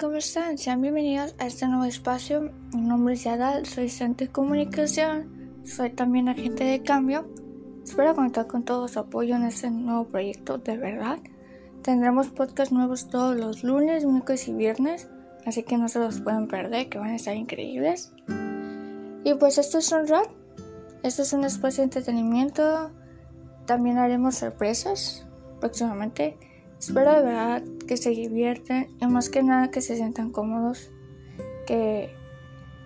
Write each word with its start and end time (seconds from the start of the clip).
¿cómo 0.00 0.16
están? 0.16 0.58
Sean 0.58 0.80
bienvenidos 0.80 1.36
a 1.38 1.46
este 1.46 1.68
nuevo 1.68 1.84
espacio. 1.84 2.50
Mi 2.74 2.80
nombre 2.80 3.14
es 3.14 3.24
Yadal, 3.24 3.64
soy 3.64 3.86
estudiante 3.86 4.26
de 4.26 4.32
comunicación, 4.32 5.60
soy 5.64 5.90
también 5.90 6.28
agente 6.28 6.64
de 6.64 6.82
cambio. 6.82 7.28
Espero 7.84 8.14
contar 8.14 8.46
con 8.48 8.64
todo 8.64 8.88
su 8.88 8.98
apoyo 8.98 9.36
en 9.36 9.44
este 9.44 9.70
nuevo 9.70 10.06
proyecto, 10.06 10.58
de 10.58 10.78
verdad. 10.78 11.18
Tendremos 11.82 12.28
podcast 12.28 12.72
nuevos 12.72 13.08
todos 13.08 13.36
los 13.36 13.62
lunes, 13.62 14.04
miércoles 14.04 14.48
y 14.48 14.54
viernes, 14.54 15.08
así 15.46 15.62
que 15.62 15.78
no 15.78 15.88
se 15.88 16.00
los 16.00 16.20
pueden 16.20 16.48
perder, 16.48 16.88
que 16.88 16.98
van 16.98 17.10
a 17.10 17.16
estar 17.16 17.36
increíbles. 17.36 18.12
Y 19.22 19.34
pues 19.34 19.58
esto 19.58 19.78
es 19.78 19.92
un 19.92 20.08
rap, 20.08 20.26
esto 21.04 21.22
es 21.22 21.32
un 21.32 21.44
espacio 21.44 21.82
de 21.82 21.84
entretenimiento. 21.84 22.90
También 23.66 23.98
haremos 23.98 24.36
sorpresas 24.36 25.24
próximamente. 25.60 26.36
Espero 26.78 27.12
de 27.14 27.22
verdad 27.22 27.62
que 27.86 27.96
se 27.96 28.10
divierten 28.10 28.88
y 29.00 29.06
más 29.06 29.28
que 29.28 29.42
nada 29.42 29.70
que 29.70 29.80
se 29.80 29.96
sientan 29.96 30.30
cómodos, 30.30 30.90
que, 31.66 32.14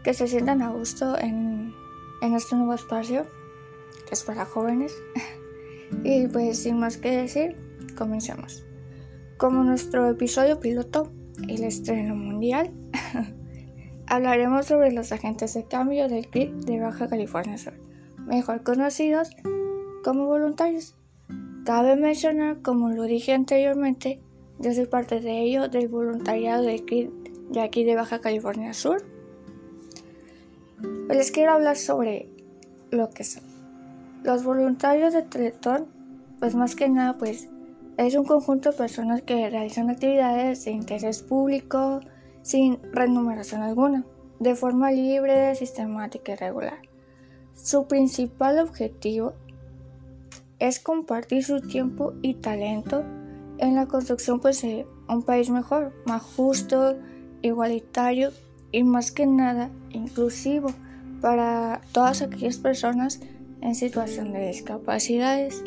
que 0.04 0.14
se 0.14 0.28
sientan 0.28 0.62
a 0.62 0.70
gusto 0.70 1.18
en, 1.18 1.72
en 2.22 2.34
este 2.34 2.56
nuevo 2.56 2.74
espacio, 2.74 3.26
que 4.06 4.14
es 4.14 4.22
para 4.22 4.44
jóvenes. 4.44 4.94
y 6.04 6.26
pues 6.28 6.58
sin 6.58 6.78
más 6.78 6.96
que 6.96 7.10
decir, 7.10 7.56
comencemos. 7.96 8.64
Como 9.36 9.62
nuestro 9.64 10.08
episodio 10.08 10.60
piloto, 10.60 11.10
el 11.48 11.64
estreno 11.64 12.16
mundial, 12.16 12.72
hablaremos 14.06 14.66
sobre 14.66 14.92
los 14.92 15.12
agentes 15.12 15.54
de 15.54 15.64
cambio 15.64 16.08
del 16.08 16.28
CRIT 16.28 16.52
de 16.64 16.80
Baja 16.80 17.08
California 17.08 17.58
Sur, 17.58 17.74
mejor 18.26 18.62
conocidos 18.62 19.30
como 20.02 20.26
voluntarios. 20.26 20.97
Cabe 21.68 21.96
mencionar, 21.96 22.62
como 22.62 22.88
lo 22.88 23.02
dije 23.02 23.34
anteriormente, 23.34 24.22
yo 24.58 24.72
soy 24.72 24.86
parte 24.86 25.20
de 25.20 25.42
ello 25.42 25.68
del 25.68 25.88
voluntariado 25.88 26.62
de 26.62 26.72
aquí, 27.60 27.84
de 27.84 27.94
Baja 27.94 28.22
California 28.22 28.72
Sur. 28.72 29.04
Les 31.10 31.30
quiero 31.30 31.52
hablar 31.52 31.76
sobre 31.76 32.26
lo 32.90 33.10
que 33.10 33.22
son. 33.22 33.42
Los 34.24 34.44
voluntarios 34.44 35.12
de 35.12 35.20
Teletón, 35.20 35.88
pues 36.40 36.54
más 36.54 36.74
que 36.74 36.88
nada, 36.88 37.18
pues 37.18 37.50
es 37.98 38.14
un 38.14 38.24
conjunto 38.24 38.70
de 38.70 38.78
personas 38.78 39.20
que 39.20 39.50
realizan 39.50 39.90
actividades 39.90 40.64
de 40.64 40.70
interés 40.70 41.22
público 41.22 42.00
sin 42.40 42.78
remuneración 42.94 43.60
alguna, 43.60 44.06
de 44.40 44.54
forma 44.54 44.90
libre, 44.90 45.54
sistemática 45.54 46.32
y 46.32 46.36
regular. 46.36 46.78
Su 47.52 47.86
principal 47.86 48.58
objetivo 48.58 49.34
es 50.58 50.80
compartir 50.80 51.44
su 51.44 51.60
tiempo 51.60 52.14
y 52.22 52.34
talento 52.34 53.04
en 53.58 53.74
la 53.74 53.86
construcción 53.86 54.40
pues, 54.40 54.62
de 54.62 54.86
un 55.08 55.22
país 55.22 55.50
mejor, 55.50 55.92
más 56.06 56.22
justo, 56.22 56.96
igualitario 57.42 58.30
y 58.72 58.84
más 58.84 59.12
que 59.12 59.26
nada 59.26 59.70
inclusivo 59.90 60.70
para 61.20 61.80
todas 61.92 62.22
aquellas 62.22 62.58
personas 62.58 63.20
en 63.60 63.74
situación 63.74 64.32
de 64.32 64.48
discapacidades. 64.48 65.64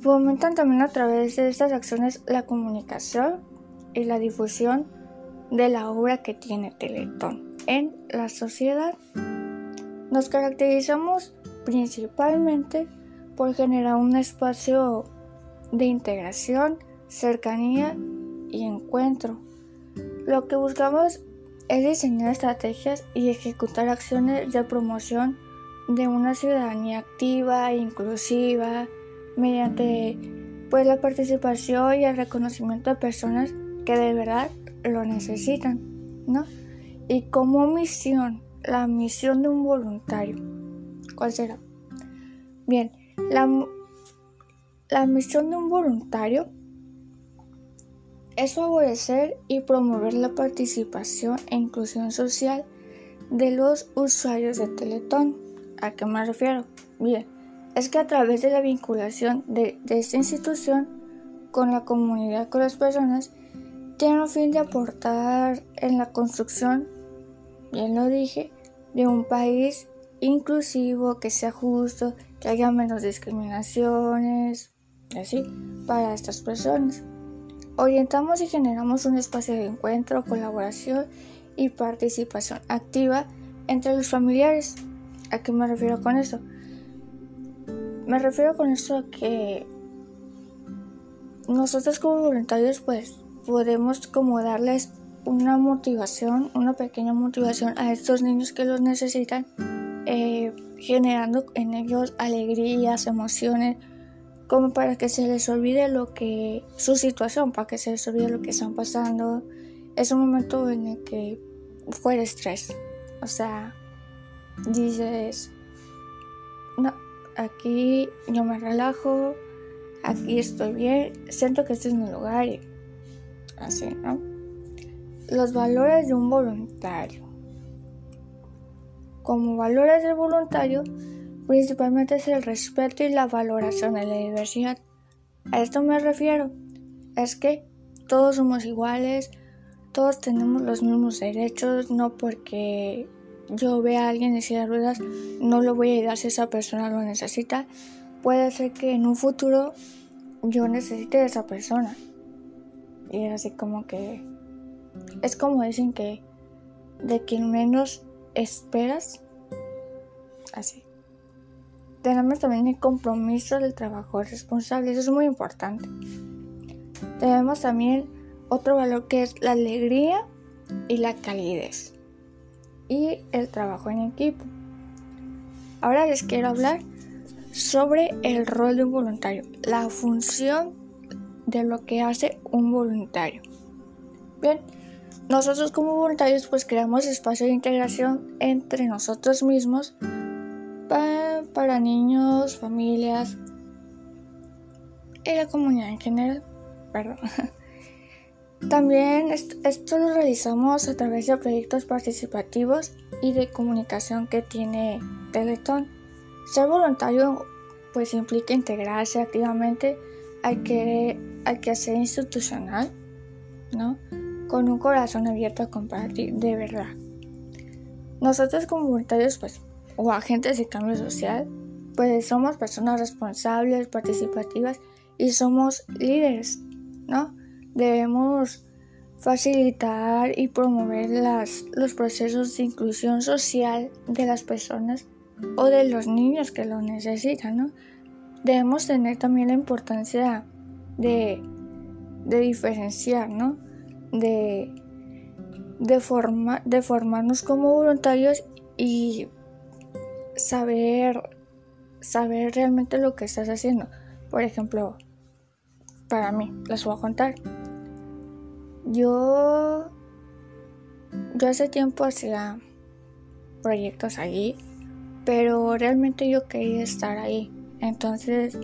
Fomentan 0.00 0.54
también 0.54 0.82
a 0.82 0.88
través 0.88 1.36
de 1.36 1.48
estas 1.48 1.72
acciones 1.72 2.22
la 2.26 2.46
comunicación 2.46 3.40
y 3.94 4.04
la 4.04 4.18
difusión 4.18 4.86
de 5.50 5.68
la 5.68 5.90
obra 5.90 6.22
que 6.22 6.34
tiene 6.34 6.70
Teletón 6.70 7.56
en 7.66 7.96
la 8.10 8.28
sociedad. 8.28 8.94
Nos 10.10 10.28
caracterizamos 10.28 11.34
principalmente 11.64 12.86
por 13.38 13.54
generar 13.54 13.94
un 13.94 14.16
espacio 14.16 15.04
de 15.70 15.84
integración, 15.84 16.76
cercanía 17.06 17.96
y 18.50 18.64
encuentro. 18.64 19.38
Lo 20.26 20.48
que 20.48 20.56
buscamos 20.56 21.20
es 21.68 21.84
diseñar 21.84 22.32
estrategias 22.32 23.04
y 23.14 23.28
ejecutar 23.28 23.88
acciones 23.88 24.52
de 24.52 24.64
promoción 24.64 25.38
de 25.86 26.08
una 26.08 26.34
ciudadanía 26.34 26.98
activa 26.98 27.70
e 27.70 27.76
inclusiva 27.76 28.88
mediante 29.36 30.18
pues 30.68 30.84
la 30.84 31.00
participación 31.00 32.00
y 32.00 32.06
el 32.06 32.16
reconocimiento 32.16 32.90
de 32.90 32.96
personas 32.96 33.54
que 33.86 33.96
de 33.96 34.14
verdad 34.14 34.50
lo 34.82 35.04
necesitan, 35.04 35.78
¿no? 36.26 36.44
Y 37.06 37.22
como 37.30 37.68
misión, 37.68 38.42
la 38.64 38.88
misión 38.88 39.42
de 39.42 39.48
un 39.48 39.62
voluntario, 39.62 40.42
¿cuál 41.14 41.32
será? 41.32 41.56
Bien, 42.66 42.90
la, 43.30 45.06
misión 45.06 45.50
de 45.50 45.56
un 45.56 45.68
voluntario 45.68 46.48
es 48.36 48.54
favorecer 48.54 49.36
y 49.48 49.60
promover 49.60 50.14
la 50.14 50.34
participación 50.34 51.38
e 51.50 51.56
inclusión 51.56 52.12
social 52.12 52.64
de 53.30 53.50
los 53.50 53.90
usuarios 53.94 54.58
de 54.58 54.68
Teletón. 54.68 55.36
¿A 55.80 55.90
qué 55.92 56.06
me 56.06 56.24
refiero? 56.24 56.64
Bien, 56.98 57.26
es 57.74 57.88
que 57.88 57.98
a 57.98 58.06
través 58.06 58.42
de 58.42 58.50
la 58.50 58.60
vinculación 58.60 59.44
de, 59.46 59.78
de 59.84 59.98
esta 59.98 60.16
institución 60.16 60.88
con 61.50 61.72
la 61.72 61.84
comunidad, 61.84 62.48
con 62.48 62.60
las 62.60 62.76
personas, 62.76 63.32
tiene 63.96 64.22
el 64.22 64.28
fin 64.28 64.52
de 64.52 64.60
aportar 64.60 65.62
en 65.76 65.98
la 65.98 66.12
construcción, 66.12 66.86
bien 67.72 67.96
lo 67.96 68.06
dije, 68.06 68.52
de 68.94 69.06
un 69.06 69.24
país 69.24 69.88
inclusivo, 70.20 71.18
que 71.18 71.30
sea 71.30 71.50
justo, 71.50 72.14
que 72.40 72.48
haya 72.48 72.70
menos 72.70 73.02
discriminaciones, 73.02 74.70
así, 75.18 75.44
para 75.86 76.14
estas 76.14 76.40
personas. 76.40 77.02
Orientamos 77.76 78.40
y 78.40 78.46
generamos 78.46 79.06
un 79.06 79.18
espacio 79.18 79.54
de 79.54 79.66
encuentro, 79.66 80.24
colaboración 80.24 81.06
y 81.56 81.68
participación 81.68 82.60
activa 82.68 83.26
entre 83.66 83.94
los 83.94 84.08
familiares. 84.08 84.76
¿A 85.30 85.38
qué 85.38 85.52
me 85.52 85.66
refiero 85.66 86.00
con 86.02 86.16
esto? 86.16 86.40
Me 88.06 88.18
refiero 88.18 88.56
con 88.56 88.70
esto 88.70 88.96
a 88.96 89.04
que 89.10 89.66
nosotros 91.46 91.98
como 91.98 92.20
voluntarios 92.22 92.80
pues 92.80 93.16
podemos 93.46 94.06
como 94.06 94.42
darles 94.42 94.92
una 95.24 95.58
motivación, 95.58 96.50
una 96.54 96.72
pequeña 96.72 97.12
motivación 97.12 97.78
a 97.78 97.92
estos 97.92 98.22
niños 98.22 98.52
que 98.52 98.64
los 98.64 98.80
necesitan 98.80 99.46
eh, 100.06 100.54
generando 100.78 101.46
en 101.54 101.74
ellos 101.74 102.14
alegrías, 102.18 103.06
emociones, 103.06 103.76
como 104.46 104.72
para 104.72 104.96
que 104.96 105.08
se 105.08 105.26
les 105.26 105.48
olvide 105.48 105.88
lo 105.88 106.14
que 106.14 106.64
su 106.76 106.96
situación, 106.96 107.52
para 107.52 107.66
que 107.66 107.78
se 107.78 107.90
les 107.92 108.08
olvide 108.08 108.30
lo 108.30 108.40
que 108.40 108.50
están 108.50 108.74
pasando. 108.74 109.42
Es 109.96 110.10
un 110.10 110.20
momento 110.20 110.70
en 110.70 110.86
el 110.86 111.04
que 111.04 111.40
fuera 111.90 112.22
estrés. 112.22 112.74
O 113.20 113.26
sea, 113.26 113.74
dices, 114.70 115.50
no, 116.78 116.94
aquí 117.36 118.08
yo 118.28 118.44
me 118.44 118.58
relajo, 118.58 119.34
aquí 120.04 120.38
estoy 120.38 120.72
bien, 120.72 121.12
siento 121.28 121.64
que 121.64 121.74
este 121.74 121.88
es 121.88 121.94
mi 121.94 122.10
lugar 122.10 122.46
así, 123.58 123.86
¿no? 124.02 124.18
Los 125.30 125.52
valores 125.52 126.08
de 126.08 126.14
un 126.14 126.30
voluntario. 126.30 127.27
Como 129.28 129.58
valores 129.58 130.02
del 130.02 130.14
voluntario, 130.14 130.84
principalmente 131.46 132.14
es 132.14 132.28
el 132.28 132.42
respeto 132.42 133.04
y 133.04 133.10
la 133.10 133.26
valoración 133.26 133.92
de 133.92 134.06
la 134.06 134.16
diversidad. 134.16 134.78
A 135.52 135.60
esto 135.60 135.82
me 135.82 135.98
refiero. 135.98 136.50
Es 137.14 137.36
que 137.36 137.62
todos 138.08 138.36
somos 138.36 138.64
iguales, 138.64 139.30
todos 139.92 140.20
tenemos 140.20 140.62
los 140.62 140.82
mismos 140.82 141.20
derechos, 141.20 141.90
no 141.90 142.16
porque 142.16 143.06
yo 143.50 143.82
vea 143.82 144.06
a 144.06 144.08
alguien 144.08 144.34
en 144.34 144.40
silla 144.40 144.60
de 144.60 144.68
ruedas, 144.68 144.98
no 145.42 145.60
lo 145.60 145.74
voy 145.74 145.90
a 145.90 145.98
ayudar 145.98 146.16
si 146.16 146.28
esa 146.28 146.48
persona 146.48 146.88
lo 146.88 147.02
necesita. 147.02 147.66
Puede 148.22 148.50
ser 148.50 148.72
que 148.72 148.92
en 148.92 149.04
un 149.04 149.14
futuro 149.14 149.74
yo 150.42 150.68
necesite 150.68 151.18
de 151.18 151.26
esa 151.26 151.46
persona. 151.46 151.94
Y 153.10 153.26
es 153.26 153.34
así 153.34 153.50
como 153.50 153.86
que... 153.86 154.22
Es 155.20 155.36
como 155.36 155.64
dicen 155.64 155.92
que 155.92 156.22
de 157.04 157.26
quien 157.26 157.50
menos 157.50 158.08
esperas. 158.38 159.22
Así. 160.54 160.82
Tenemos 162.02 162.38
también 162.38 162.68
el 162.68 162.78
compromiso 162.78 163.58
del 163.58 163.74
trabajo 163.74 164.22
responsable, 164.22 164.92
eso 164.92 165.00
es 165.00 165.10
muy 165.10 165.26
importante. 165.26 165.88
Tenemos 167.18 167.60
también 167.60 168.06
otro 168.48 168.76
valor 168.76 169.08
que 169.08 169.22
es 169.22 169.40
la 169.42 169.52
alegría 169.52 170.24
y 170.88 170.98
la 170.98 171.14
calidez. 171.14 171.94
Y 172.88 173.20
el 173.32 173.48
trabajo 173.48 173.90
en 173.90 174.02
equipo. 174.02 174.44
Ahora 175.80 176.06
les 176.06 176.22
quiero 176.22 176.48
hablar 176.48 176.80
sobre 177.52 178.10
el 178.22 178.46
rol 178.46 178.76
de 178.76 178.84
un 178.84 178.92
voluntario, 178.92 179.42
la 179.62 179.88
función 179.90 180.72
de 181.46 181.64
lo 181.64 181.84
que 181.84 182.02
hace 182.02 182.38
un 182.50 182.72
voluntario. 182.72 183.42
Bien, 184.40 184.60
nosotros 185.28 185.72
como 185.72 185.96
voluntarios 185.96 186.46
pues 186.46 186.64
creamos 186.64 187.06
espacio 187.06 187.46
de 187.46 187.52
integración 187.52 188.36
entre 188.40 188.86
nosotros 188.86 189.42
mismos 189.42 189.94
para, 190.88 191.80
niños, 191.80 192.56
familias 192.56 193.36
y 195.24 195.34
la 195.34 195.46
comunidad 195.46 195.88
en 195.90 196.00
general. 196.00 196.42
Perdón. 196.92 197.18
También 198.70 199.30
esto 199.30 199.98
lo 199.98 200.14
realizamos 200.14 200.88
a 200.88 200.96
través 200.96 201.26
de 201.26 201.36
proyectos 201.36 201.84
participativos 201.84 202.92
y 203.22 203.32
de 203.32 203.50
comunicación 203.50 204.26
que 204.26 204.42
tiene 204.42 205.00
Teletón. 205.32 205.86
Ser 206.52 206.68
voluntario 206.68 207.46
pues 207.92 208.14
implica 208.14 208.54
integrarse 208.54 209.20
activamente 209.20 209.96
al, 210.42 210.62
que, 210.62 211.20
al 211.44 211.60
quehacer 211.60 211.96
institucional, 211.96 212.90
¿no? 213.76 213.96
Con 214.48 214.68
un 214.68 214.78
corazón 214.78 215.28
abierto 215.28 215.62
a 215.62 215.70
compartir 215.70 216.34
de 216.34 216.56
verdad. 216.56 216.94
Nosotros 218.20 218.66
como 218.66 218.88
voluntarios 218.88 219.38
pues 219.38 219.60
o 219.98 220.10
agentes 220.10 220.56
de 220.56 220.66
cambio 220.66 220.96
social 220.96 221.46
pues 221.98 222.28
somos 222.28 222.56
personas 222.56 223.00
responsables, 223.00 223.88
participativas 223.88 224.80
y 225.18 225.30
somos 225.30 225.82
líderes, 225.98 226.60
¿no? 227.08 227.34
Debemos 227.74 228.64
facilitar 229.18 230.38
y 230.38 230.46
promover 230.46 231.10
las, 231.10 231.64
los 231.72 231.94
procesos 231.94 232.56
de 232.56 232.62
inclusión 232.62 233.20
social 233.20 233.90
de 234.06 234.26
las 234.26 234.44
personas 234.44 235.08
o 235.56 235.64
de 235.64 235.88
los 235.88 236.06
niños 236.06 236.52
que 236.52 236.64
lo 236.66 236.80
necesitan, 236.80 237.56
¿no? 237.56 237.70
Debemos 238.44 238.86
tener 238.86 239.16
también 239.16 239.48
la 239.48 239.54
importancia 239.54 240.44
de, 240.98 241.42
de 242.26 242.38
diferenciar, 242.38 243.28
¿no? 243.28 243.56
De, 244.12 244.72
de, 245.80 245.98
forma, 245.98 246.62
de 246.64 246.80
formarnos 246.80 247.42
como 247.42 247.74
voluntarios 247.74 248.44
y 248.76 249.26
saber, 250.38 251.22
saber 252.00 252.54
realmente 252.54 252.98
lo 252.98 253.14
que 253.14 253.24
estás 253.24 253.48
haciendo. 253.48 253.88
Por 254.30 254.42
ejemplo, 254.42 254.96
para 256.08 256.32
mí, 256.32 256.52
les 256.68 256.84
voy 256.84 256.96
a 256.96 257.00
contar. 257.00 257.34
Yo, 258.86 259.90
yo 261.34 261.48
hace 261.48 261.68
tiempo 261.68 262.04
hacía 262.04 262.58
proyectos 263.62 264.18
allí, 264.18 264.56
pero 265.24 265.76
realmente 265.76 266.28
yo 266.28 266.48
quería 266.48 266.82
estar 266.82 267.18
ahí. 267.18 267.52
Entonces, 267.80 268.58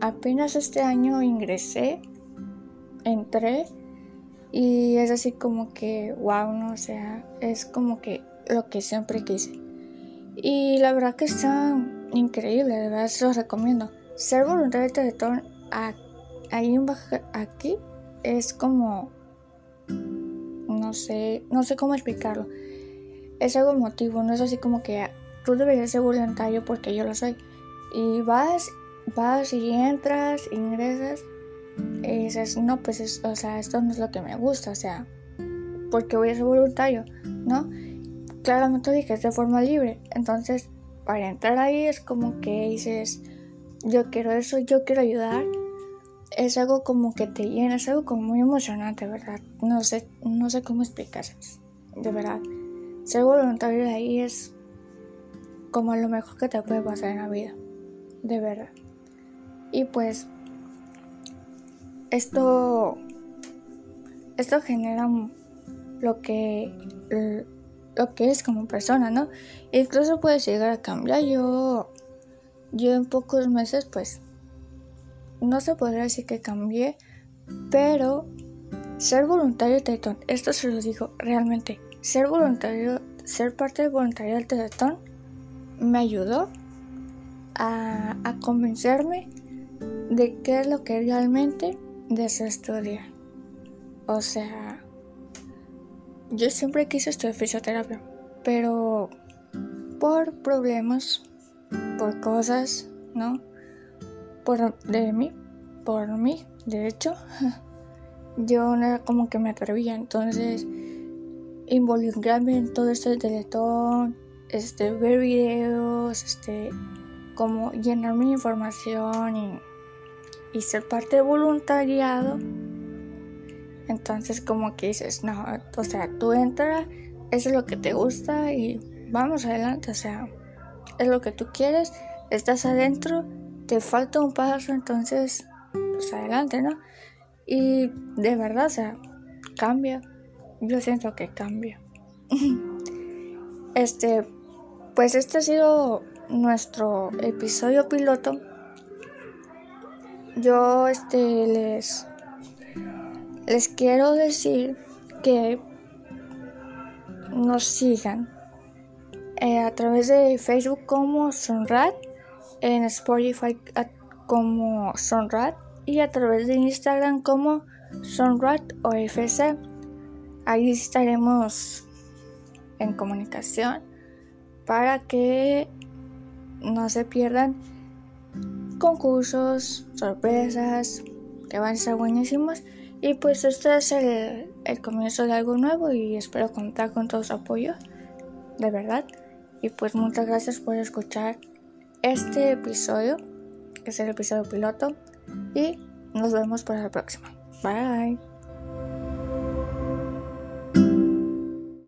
apenas 0.00 0.56
este 0.56 0.82
año 0.82 1.22
ingresé, 1.22 2.02
entré 3.04 3.66
y 4.52 4.96
es 4.96 5.10
así 5.10 5.32
como 5.32 5.72
que, 5.72 6.14
wow, 6.18 6.52
no, 6.52 6.76
sea, 6.76 7.24
es 7.40 7.64
como 7.64 8.00
que 8.00 8.22
lo 8.50 8.68
que 8.68 8.82
siempre 8.82 9.24
quise. 9.24 9.52
Y 10.36 10.78
la 10.78 10.92
verdad 10.92 11.16
que 11.16 11.26
está 11.26 11.76
increíble, 12.12 12.74
de 12.74 12.88
verdad 12.88 13.08
se 13.08 13.24
los 13.24 13.36
recomiendo. 13.36 13.90
Ser 14.16 14.46
voluntario 14.46 14.88
de 14.88 14.92
Teletón 14.92 15.42
ahí 16.50 16.78
aquí 17.32 17.76
es 18.22 18.52
como 18.52 19.10
no 20.68 20.92
sé, 20.92 21.42
no 21.50 21.62
sé 21.62 21.76
cómo 21.76 21.94
explicarlo. 21.94 22.46
Es 23.40 23.56
algo 23.56 23.72
emotivo, 23.72 24.22
no 24.22 24.32
es 24.32 24.40
así 24.40 24.56
como 24.56 24.82
que 24.82 25.08
tú 25.44 25.54
deberías 25.54 25.90
ser 25.90 26.00
voluntario 26.00 26.64
porque 26.64 26.94
yo 26.94 27.04
lo 27.04 27.14
soy. 27.14 27.36
Y 27.94 28.20
vas, 28.22 28.68
vas 29.16 29.52
y 29.52 29.70
entras, 29.70 30.48
ingresas 30.52 31.24
y 32.02 32.24
dices, 32.24 32.56
no, 32.56 32.82
pues, 32.82 33.20
o 33.24 33.36
sea, 33.36 33.58
esto 33.58 33.80
no 33.80 33.90
es 33.90 33.98
lo 33.98 34.10
que 34.10 34.20
me 34.20 34.36
gusta, 34.36 34.70
o 34.70 34.74
sea, 34.74 35.06
porque 35.90 36.16
voy 36.16 36.30
a 36.30 36.34
ser 36.34 36.44
voluntario, 36.44 37.04
¿no? 37.24 37.70
Claramente 38.42 38.92
dije, 38.92 39.14
es 39.14 39.22
de 39.22 39.32
forma 39.32 39.62
libre. 39.62 40.00
Entonces, 40.14 40.68
para 41.04 41.28
entrar 41.28 41.58
ahí 41.58 41.86
es 41.86 42.00
como 42.00 42.40
que 42.40 42.68
dices, 42.68 43.22
yo 43.84 44.10
quiero 44.10 44.32
eso, 44.32 44.58
yo 44.58 44.84
quiero 44.84 45.02
ayudar 45.02 45.44
es 46.36 46.56
algo 46.56 46.82
como 46.82 47.14
que 47.14 47.26
te 47.26 47.44
llena, 47.44 47.76
es 47.76 47.88
algo 47.88 48.04
como 48.04 48.22
muy 48.22 48.40
emocionante, 48.40 49.06
¿verdad? 49.06 49.40
No 49.60 49.82
sé, 49.82 50.06
no 50.24 50.48
sé 50.50 50.62
cómo 50.62 50.82
explicar, 50.82 51.24
de 51.96 52.12
verdad. 52.12 52.40
Ser 53.04 53.24
voluntario 53.24 53.84
de 53.84 53.94
ahí 53.94 54.20
es 54.20 54.54
como 55.70 55.94
lo 55.96 56.08
mejor 56.08 56.38
que 56.38 56.48
te 56.48 56.62
puede 56.62 56.80
pasar 56.82 57.10
en 57.10 57.18
la 57.18 57.28
vida, 57.28 57.54
de 58.22 58.40
verdad. 58.40 58.70
Y 59.72 59.84
pues 59.84 60.26
esto 62.10 62.98
esto 64.36 64.60
genera 64.60 65.08
lo 66.00 66.20
que 66.20 66.72
lo 67.96 68.14
que 68.14 68.30
es 68.30 68.42
como 68.42 68.66
persona, 68.66 69.10
¿no? 69.10 69.28
Incluso 69.70 70.20
puedes 70.20 70.46
llegar 70.46 70.70
a 70.70 70.82
cambiar. 70.82 71.22
Yo 71.22 71.92
yo 72.72 72.94
en 72.94 73.04
pocos 73.04 73.48
meses 73.48 73.84
pues 73.84 74.20
no 75.40 75.60
se 75.60 75.74
podría 75.74 76.02
decir 76.02 76.24
que 76.24 76.40
cambié, 76.40 76.96
pero 77.70 78.26
ser 78.96 79.26
voluntario 79.26 79.82
Teletón, 79.82 80.18
esto 80.26 80.52
se 80.52 80.68
lo 80.68 80.80
digo 80.80 81.12
realmente, 81.18 81.80
ser 82.00 82.28
voluntario, 82.28 83.00
ser 83.24 83.54
parte 83.54 83.82
del 83.82 83.90
voluntariado 83.90 84.38
del 84.38 84.46
Teletón 84.46 84.98
me 85.78 85.98
ayudó 85.98 86.48
a, 87.54 88.16
a 88.24 88.38
convencerme 88.40 89.28
de 90.10 90.40
qué 90.42 90.60
es 90.60 90.66
lo 90.66 90.84
que 90.84 91.00
realmente 91.00 91.76
deseo 92.08 92.46
estudiar. 92.46 93.04
O 94.06 94.20
sea, 94.20 94.82
yo 96.32 96.50
siempre 96.50 96.88
quise 96.88 97.10
estudiar 97.10 97.34
fisioterapia, 97.34 98.00
pero 98.42 99.08
por 100.00 100.32
problemas, 100.32 101.22
por 101.98 102.20
cosas, 102.20 102.88
¿no? 103.14 103.40
por 104.44 104.76
de 104.82 105.12
mí, 105.12 105.32
por 105.84 106.08
mí, 106.08 106.44
de 106.66 106.88
hecho, 106.88 107.14
yo 108.36 108.76
no 108.76 108.84
era 108.84 108.98
como 109.00 109.28
que 109.28 109.38
me 109.38 109.50
atrevía, 109.50 109.94
entonces 109.94 110.66
involucrarme 111.66 112.56
en 112.56 112.72
todo 112.72 112.90
esto 112.90 113.10
de 113.10 113.18
teletón, 113.18 114.16
este, 114.48 114.92
ver 114.92 115.20
videos, 115.20 116.22
este, 116.22 116.70
como 117.34 117.72
llenar 117.72 118.14
mi 118.14 118.32
información 118.32 119.36
y, 119.36 119.60
y 120.52 120.60
ser 120.60 120.86
parte 120.86 121.16
de 121.16 121.22
voluntariado. 121.22 122.38
Entonces 123.88 124.40
como 124.40 124.76
que 124.76 124.88
dices, 124.88 125.24
no, 125.24 125.44
o 125.76 125.84
sea, 125.84 126.08
tú 126.18 126.32
entras, 126.32 126.86
eso 127.30 127.48
es 127.48 127.54
lo 127.54 127.66
que 127.66 127.76
te 127.76 127.92
gusta 127.92 128.52
y 128.52 128.80
vamos 129.10 129.44
adelante, 129.44 129.90
o 129.90 129.94
sea, 129.94 130.28
es 130.98 131.08
lo 131.08 131.20
que 131.20 131.32
tú 131.32 131.46
quieres, 131.52 131.92
estás 132.30 132.64
adentro 132.64 133.24
te 133.66 133.80
falta 133.80 134.20
un 134.20 134.32
paso, 134.32 134.72
entonces, 134.72 135.46
pues 135.72 136.12
adelante, 136.12 136.60
¿no? 136.60 136.78
Y 137.46 137.88
de 138.16 138.36
verdad, 138.36 138.66
o 138.66 138.70
sea, 138.70 138.98
cambia. 139.56 140.02
Yo 140.60 140.80
siento 140.80 141.14
que 141.14 141.28
cambia. 141.28 141.80
este, 143.74 144.26
pues 144.94 145.14
este 145.14 145.38
ha 145.38 145.40
sido 145.40 146.02
nuestro 146.28 147.10
episodio 147.20 147.88
piloto. 147.88 148.38
Yo, 150.36 150.88
este, 150.88 151.46
les, 151.46 152.06
les 153.46 153.68
quiero 153.68 154.12
decir 154.12 154.76
que 155.22 155.60
nos 157.30 157.64
sigan 157.64 158.28
eh, 159.36 159.60
a 159.60 159.74
través 159.74 160.08
de 160.08 160.38
Facebook 160.38 160.84
como 160.86 161.32
Sonrat 161.32 161.94
en 162.60 162.84
Spotify 162.84 163.58
como 164.26 164.96
Sonrat 164.96 165.56
y 165.84 165.98
a 166.00 166.10
través 166.10 166.46
de 166.46 166.54
Instagram 166.54 167.22
como 167.22 167.64
Sonrat 168.02 168.62
o 168.82 168.92
FC. 168.92 169.56
Ahí 170.46 170.70
estaremos 170.70 171.84
en 172.78 172.92
comunicación 172.94 173.82
para 174.66 175.00
que 175.00 175.68
no 176.60 176.88
se 176.88 177.04
pierdan 177.04 177.56
concursos, 178.78 179.86
sorpresas 179.94 181.02
que 181.50 181.58
van 181.58 181.74
a 181.74 181.76
ser 181.76 181.96
buenísimos. 181.96 182.62
Y 183.02 183.14
pues 183.14 183.44
este 183.44 183.76
es 183.76 183.90
el, 183.90 184.46
el 184.64 184.80
comienzo 184.80 185.26
de 185.26 185.32
algo 185.32 185.56
nuevo 185.58 185.92
y 185.92 186.16
espero 186.16 186.52
contar 186.52 186.92
con 186.92 187.08
todo 187.08 187.24
su 187.24 187.34
apoyo, 187.34 187.74
de 188.58 188.70
verdad. 188.70 189.04
Y 189.60 189.70
pues 189.70 189.96
muchas 189.96 190.26
gracias 190.26 190.60
por 190.60 190.76
escuchar 190.76 191.36
este 192.02 192.52
episodio, 192.52 193.16
que 193.84 193.90
es 193.90 193.98
el 193.98 194.10
episodio 194.10 194.44
piloto, 194.44 194.96
y 195.54 195.78
nos 196.14 196.32
vemos 196.32 196.62
para 196.62 196.84
la 196.84 196.90
próxima. 196.90 197.34
Bye. 197.64 198.31